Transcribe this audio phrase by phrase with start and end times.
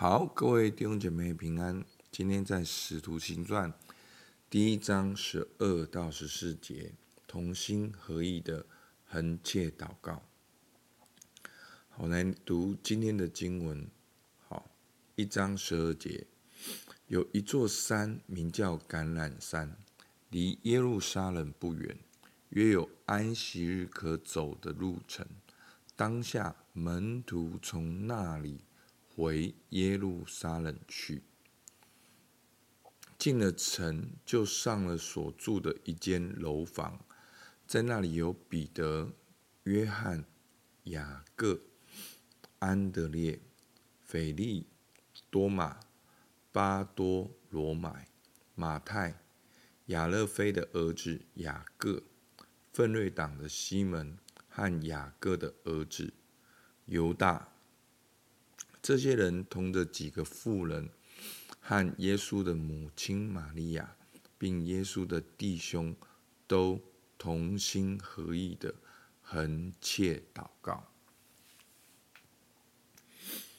[0.00, 1.84] 好，各位弟兄姐妹平安。
[2.10, 3.70] 今天在《使徒行传》
[4.48, 6.94] 第一章十二到十四节，
[7.26, 8.64] 同心合意的
[9.04, 10.22] 恒切祷告。
[11.90, 13.86] 好，来读今天的经文。
[14.48, 14.70] 好，
[15.16, 16.26] 一章十二节，
[17.08, 19.76] 有一座山名叫橄榄山，
[20.30, 21.94] 离耶路撒冷不远，
[22.48, 25.26] 约有安息日可走的路程。
[25.94, 28.62] 当下门徒从那里。
[29.20, 31.22] 回耶路撒冷去，
[33.18, 37.04] 进了城，就上了所住的一间楼房，
[37.66, 39.12] 在那里有彼得、
[39.64, 40.24] 约翰、
[40.84, 41.60] 雅各、
[42.60, 43.38] 安德烈、
[44.00, 44.66] 腓利、
[45.28, 45.80] 多马、
[46.50, 48.08] 巴多罗买、
[48.54, 49.20] 马太、
[49.88, 52.02] 亚勒菲的儿子雅各、
[52.72, 54.16] 奋锐党的西门
[54.48, 56.14] 和雅各的儿子
[56.86, 57.48] 犹大。
[58.82, 60.88] 这些人同着几个妇人
[61.60, 63.94] 和耶稣的母亲玛利亚，
[64.38, 65.94] 并耶稣的弟兄，
[66.46, 66.80] 都
[67.18, 68.74] 同心合意的
[69.20, 70.86] 恒切祷告。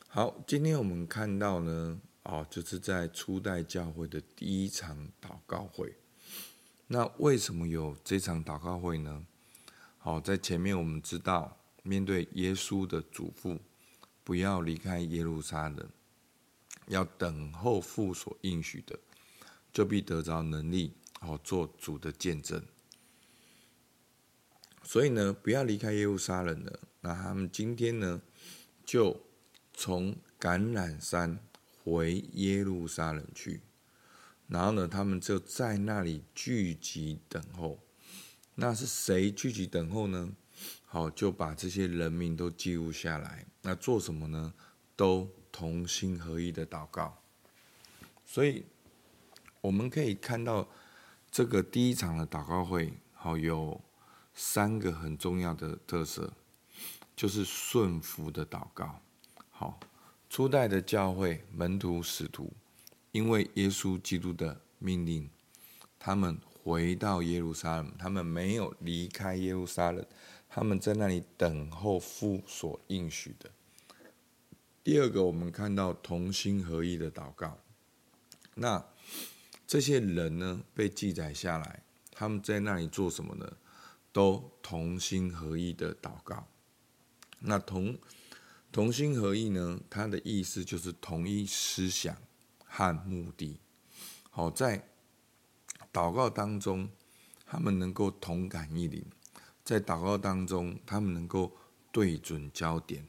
[0.07, 5.95] 好，今天我们看到呢，哦，就是在初代教会的第一场祷告会。
[6.87, 9.25] 那为什么有这场祷告会呢？
[9.99, 13.59] 好，在前面我们知道，面对耶稣的嘱咐。
[14.23, 15.89] 不要离开耶路撒冷，
[16.87, 18.99] 要等候父所应许的，
[19.73, 22.63] 就必得着能力，好做主的见证。
[24.83, 26.79] 所以呢，不要离开耶路撒冷了。
[27.01, 28.21] 那他们今天呢，
[28.83, 29.21] 就
[29.73, 31.39] 从橄榄山
[31.83, 33.61] 回耶路撒冷去，
[34.47, 37.79] 然后呢，他们就在那里聚集等候。
[38.55, 40.33] 那是谁聚集等候呢？
[40.85, 43.45] 好，就把这些人名都记录下来。
[43.61, 44.53] 那做什么呢？
[44.95, 47.21] 都同心合意的祷告。
[48.25, 48.65] 所以
[49.61, 50.67] 我们可以看到，
[51.31, 53.81] 这个第一场的祷告会，好，有
[54.33, 56.33] 三个很重要的特色，
[57.15, 59.01] 就是顺服的祷告。
[59.49, 59.79] 好，
[60.29, 62.53] 初代的教会门徒使徒，
[63.11, 65.29] 因为耶稣基督的命令，
[65.99, 70.05] 他们回到耶路撒冷，他们没有离开耶路撒冷。
[70.53, 73.49] 他们在那里等候父所应许的。
[74.83, 77.57] 第二个，我们看到同心合意的祷告。
[78.55, 78.85] 那
[79.65, 83.57] 这些人呢，被记载下来，他们在那里做什么呢？
[84.11, 86.45] 都同心合意的祷告。
[87.39, 87.97] 那同
[88.73, 92.17] 同心合意呢，它的意思就是同一思想
[92.65, 93.57] 和目的。
[94.29, 94.89] 好，在
[95.93, 96.89] 祷告当中，
[97.45, 99.05] 他们能够同感一灵。
[99.63, 101.51] 在祷告当中，他们能够
[101.91, 103.05] 对准焦点，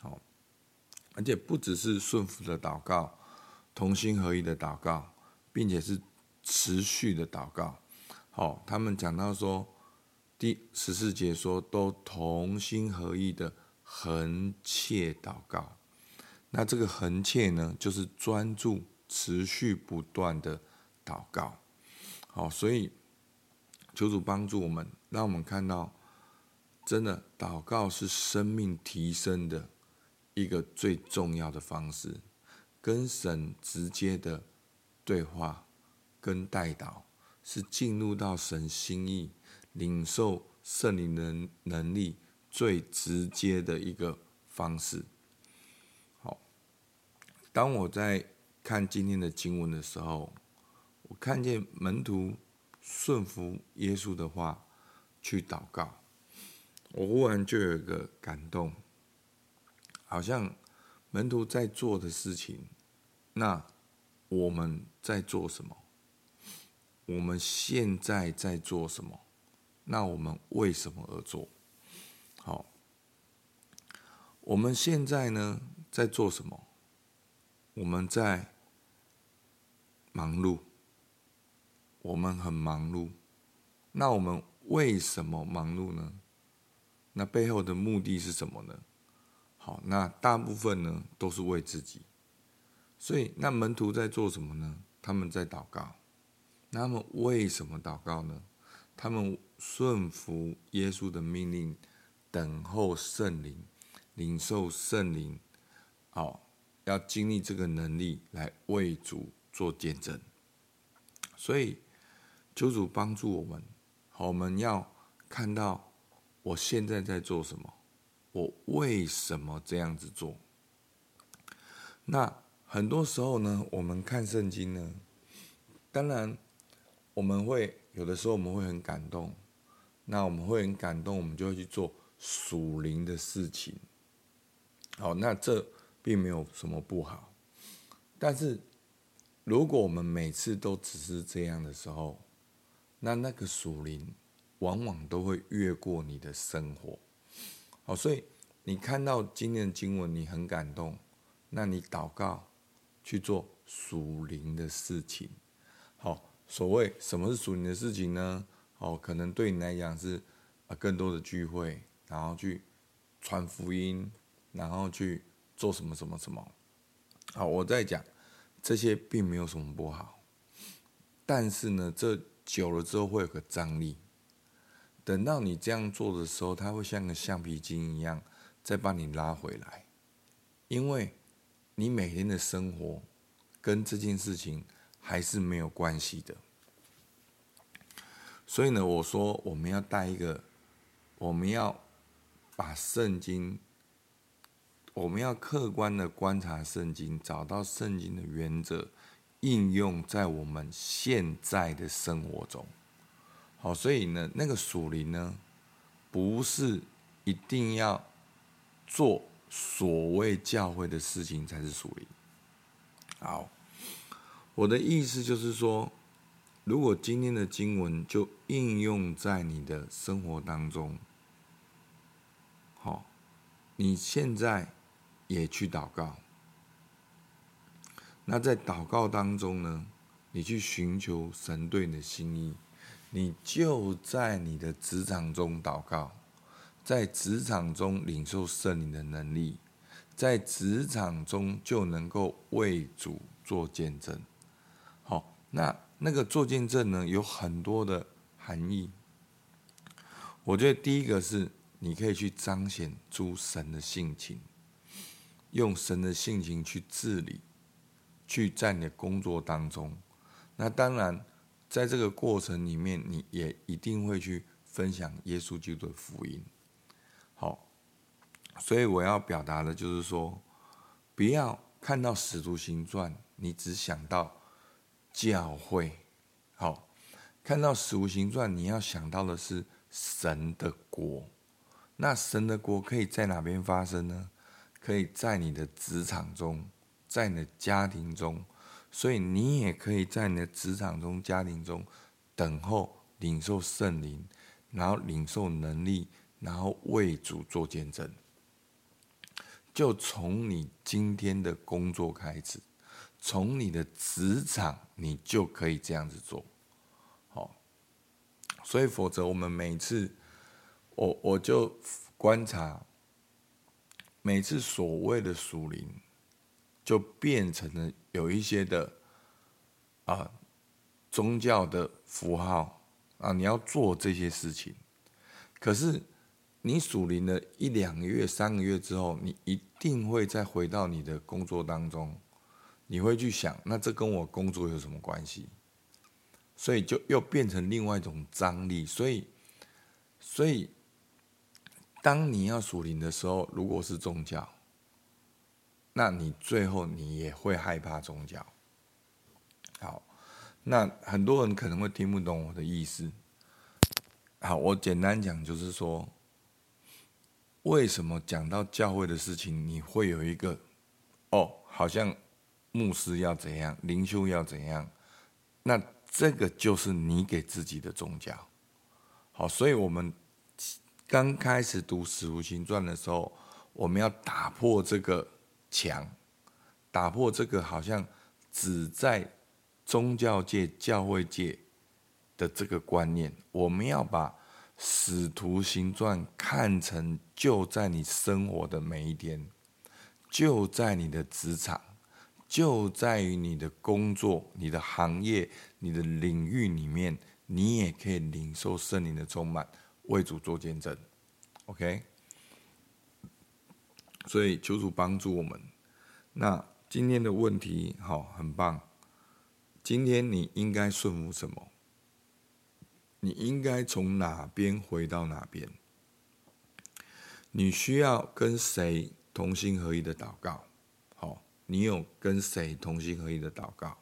[0.00, 0.20] 好，
[1.14, 3.18] 而且不只是顺服的祷告，
[3.74, 5.14] 同心合意的祷告，
[5.52, 6.00] 并且是
[6.42, 7.78] 持续的祷告。
[8.30, 9.66] 好，他们讲到说，
[10.38, 15.76] 第十四节说，都同心合意的恒切祷告。
[16.50, 20.60] 那这个恒切呢，就是专注、持续不断的
[21.04, 21.58] 祷告。
[22.28, 22.92] 好，所以
[23.96, 25.92] 求主帮助我们，让我们看到。
[26.84, 29.68] 真的，祷告是生命提升的
[30.34, 32.20] 一个最重要的方式，
[32.80, 34.44] 跟神直接的
[35.02, 35.66] 对话，
[36.20, 37.02] 跟代祷，
[37.42, 39.32] 是进入到神心意、
[39.72, 42.14] 领受圣灵能能力
[42.48, 44.16] 最直接的一个
[44.48, 45.04] 方式。
[46.20, 46.38] 好，
[47.52, 48.24] 当我在
[48.62, 50.32] 看今天的经文的时候，
[51.02, 52.36] 我看见门徒
[52.86, 54.64] 顺服耶稣的话
[55.20, 55.98] 去祷告。
[56.92, 58.72] 我忽然就有一个感动，
[60.04, 60.54] 好像
[61.10, 62.68] 门徒在做的事情，
[63.32, 63.66] 那
[64.28, 65.76] 我们在做什么？
[67.06, 69.20] 我们现在在做什么？
[69.84, 71.48] 那我们为什么而做？
[72.38, 72.66] 好，
[74.42, 75.60] 我们现在呢，
[75.90, 76.68] 在做什么？
[77.74, 78.52] 我们在
[80.12, 80.60] 忙碌，
[82.06, 83.10] 我们很忙碌。
[83.90, 86.12] 那我们为什么忙碌呢？
[87.14, 88.78] 那背后的目的是什么呢？
[89.56, 92.02] 好，那大部分呢都是为自己。
[92.98, 94.78] 所以，那门徒在做什么呢？
[95.02, 95.96] 他们在祷告。
[96.70, 98.42] 那他们为什么祷告呢？
[98.96, 101.76] 他们顺服耶稣的命令，
[102.30, 103.64] 等候圣灵，
[104.14, 105.40] 领受圣灵。
[106.10, 106.48] 好，
[106.84, 110.20] 要经历这个能力来为主做见证。
[111.36, 111.78] 所以，
[112.56, 113.62] 求主帮助我们。
[114.08, 114.90] 好，我们要
[115.28, 115.92] 看到。
[116.42, 117.74] 我现在在做什么？
[118.30, 120.38] 我为什么这样子做？
[122.04, 122.32] 那
[122.64, 124.92] 很多时候呢，我们看圣经呢，
[125.90, 126.38] 当然
[127.14, 129.34] 我们会有的时候我们会很感动，
[130.04, 133.74] 那我们会很感动，我们就会去做属灵的事情。
[134.98, 135.66] 好，那这
[136.00, 137.34] 并没有什么不好，
[138.20, 138.60] 但是
[139.42, 142.20] 如果我们每次都只是这样的时候，
[143.06, 144.12] 那那个属灵
[144.58, 146.98] 往往都会越过你的生活。
[147.84, 148.24] 好，所以
[148.64, 150.98] 你看到今天的经文，你很感动，
[151.50, 152.48] 那你祷告。
[153.04, 155.30] 去做属灵的事情，
[155.96, 158.44] 好，所谓什么是属灵的事情呢？
[158.78, 160.20] 哦，可能对你来讲是
[160.66, 162.64] 啊，更多的聚会，然后去
[163.20, 164.10] 传福音，
[164.50, 165.22] 然后去
[165.56, 166.50] 做什么什么什么。
[167.32, 168.04] 好，我在讲
[168.60, 170.20] 这些并没有什么不好，
[171.24, 173.98] 但是呢，这久了之后会有个张力，
[175.04, 178.22] 等到你这样做的时候，它会像个橡皮筋一样
[178.64, 179.84] 再把你拉回来，
[180.68, 181.12] 因为。
[181.78, 183.02] 你每天的生活
[183.60, 184.64] 跟这件事情
[184.98, 186.34] 还是没有关系的，
[188.46, 190.42] 所以呢，我说我们要带一个，
[191.18, 191.78] 我们要
[192.56, 193.58] 把圣经，
[194.94, 198.88] 我们要客观的观察圣经，找到圣经的原则，
[199.40, 202.66] 应用在我们现在的生活中。
[203.58, 205.34] 好，所以呢，那个属灵呢，
[206.10, 206.80] 不是
[207.24, 208.04] 一定要
[208.86, 209.22] 做。
[209.48, 212.06] 所谓教会的事情才是属灵。
[213.20, 213.48] 好，
[214.56, 215.90] 我的意思就是说，
[216.64, 220.98] 如果今天的经文就应用在你的生活当中，
[222.74, 223.06] 好，
[223.76, 224.72] 你现在
[225.28, 226.16] 也去祷告。
[228.26, 229.86] 那在祷告当中呢，
[230.32, 232.54] 你去寻求神对你的心意，
[233.10, 236.12] 你就在你的职场中祷告。
[236.84, 239.58] 在职场中领受圣灵的能力，
[240.14, 244.20] 在职场中就能够为主做见证。
[245.02, 248.06] 好，那那个做见证呢，有很多的
[248.36, 248.90] 含义。
[250.44, 251.50] 我觉得第一个是
[251.80, 254.40] 你可以去彰显出神的性情，
[255.50, 257.40] 用神的性情去治理，
[258.26, 259.96] 去在你的工作当中。
[260.56, 261.24] 那当然，
[261.68, 266.44] 在这个过程里面，你也一定会去分享耶稣基督的福音。
[267.34, 267.68] 好，
[268.58, 270.42] 所以我要表达的就是说，
[271.14, 274.40] 不要看到使徒行传，你只想到
[275.12, 275.92] 教会。
[276.54, 276.88] 好，
[277.44, 281.28] 看到使徒行传，你要想到的是神的国。
[281.96, 284.30] 那神的国可以在哪边发生呢？
[284.78, 286.70] 可以在你的职场中，
[287.06, 288.44] 在你的家庭中。
[288.90, 291.84] 所以你也可以在你的职场中、家庭中
[292.34, 294.26] 等候领受圣灵，
[294.70, 296.08] 然后领受能力。
[296.38, 298.14] 然后为主做见证，
[299.72, 302.60] 就从你今天的工作开始，
[303.18, 306.44] 从你的职场，你就可以这样子做。
[307.28, 307.56] 好，
[308.62, 310.14] 所以否则我们每次，
[310.94, 311.74] 我我就
[312.18, 312.84] 观察，
[314.20, 315.88] 每次所谓的属灵，
[316.86, 318.90] 就变成了有一些的
[320.06, 320.30] 啊
[321.10, 322.80] 宗教的符号
[323.18, 324.74] 啊，你要做这些事情，
[325.60, 326.02] 可是。
[326.62, 332.20] 你属灵了一两个月、三个月之后，你一定会再回到你的工作当中，
[332.88, 335.48] 你会去想，那这跟我工作有什么关系？
[336.56, 338.84] 所以就又变成另外一种张力。
[338.84, 339.28] 所以，
[340.18, 340.68] 所以
[342.02, 344.52] 当你要属灵的时候，如果是宗教，
[345.98, 348.44] 那你最后你也会害怕宗教。
[349.80, 350.02] 好，
[350.62, 353.10] 那很多人可能会听不懂我的意思。
[354.40, 356.06] 好，我简单讲就是说。
[357.62, 360.56] 为什么讲到教会的事情，你会有一个
[361.30, 362.14] 哦，好像
[362.70, 364.88] 牧师要怎样，灵修要怎样？
[365.64, 368.32] 那这个就是你给自己的宗教。
[369.32, 370.12] 好，所以我们
[371.08, 373.36] 刚开始读《使徒行传》的时候，
[373.72, 375.26] 我们要打破这个
[375.76, 376.08] 墙，
[376.90, 378.06] 打破这个好像
[378.50, 379.30] 只在
[379.84, 381.58] 宗教界、教会界
[382.36, 384.34] 的这个观念，我们要把。
[384.78, 389.48] 使徒行传看成就在你生活的每一天，
[390.28, 391.80] 就在你的职场，
[392.46, 397.16] 就在于你的工作、你的行业、你的领域里面，
[397.46, 399.66] 你也可以领受圣灵的充满，
[400.08, 400.94] 为主做见证。
[401.64, 402.02] OK，
[404.26, 405.60] 所以求主帮助我们。
[406.34, 408.80] 那今天的问题好，很棒。
[409.82, 411.68] 今天你应该顺服什么？
[413.20, 415.68] 你应该从哪边回到哪边？
[417.52, 420.64] 你需要跟谁同心合一的祷告？
[421.14, 423.96] 好，你有跟谁同心合意的祷告？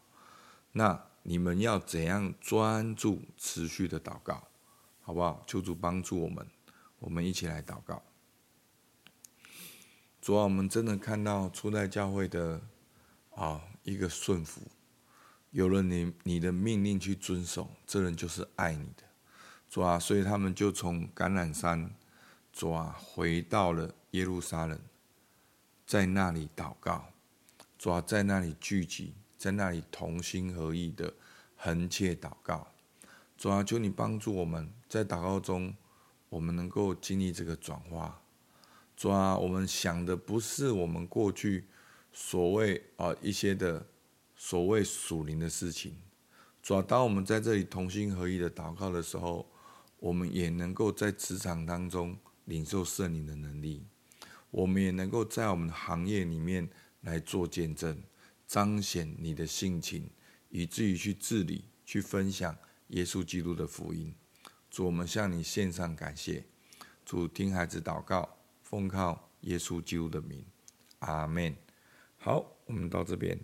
[0.73, 4.49] 那你们要怎样专注、持续的祷告，
[5.01, 5.43] 好不好？
[5.47, 6.47] 求主帮助我们，
[6.99, 8.03] 我们一起来祷告。
[10.25, 12.59] 主啊，我们真的看到初代教会的
[13.35, 14.63] 啊一个顺服，
[15.51, 19.03] 有了你你的命令去遵守，这人就是爱你的。
[19.69, 21.95] 主啊，所以他们就从橄榄山，
[22.55, 24.81] 主啊，回到了耶路撒冷，
[25.87, 27.05] 在那里祷告，
[27.77, 31.13] 主啊，在那里聚集，在那里同心合意的
[31.55, 32.69] 恒切祷告。
[33.37, 35.75] 主啊，求你帮助我们在祷告中，
[36.31, 38.23] 我们能够经历这个转化。
[38.97, 41.67] 主啊，我们想的不是我们过去
[42.13, 43.87] 所谓啊一些的
[44.37, 45.97] 所谓属灵的事情。
[46.63, 49.51] 主啊，当我们在这里同心合意的祷告的时候，
[49.99, 53.85] 我们也能够在职场当中领受圣灵的能力，
[54.51, 56.69] 我们也能够在我们的行业里面
[57.01, 58.03] 来做见证，
[58.47, 60.09] 彰显你的性情，
[60.51, 62.57] 以至于去治理、去分享
[62.89, 64.15] 耶稣基督的福音。
[64.71, 66.45] 主，我们向你献上感谢。
[67.05, 68.37] 主，听孩子祷告。
[68.75, 70.45] 奉靠耶稣基督的名，
[70.99, 71.55] 阿门。
[72.19, 73.39] 好，我们到这边。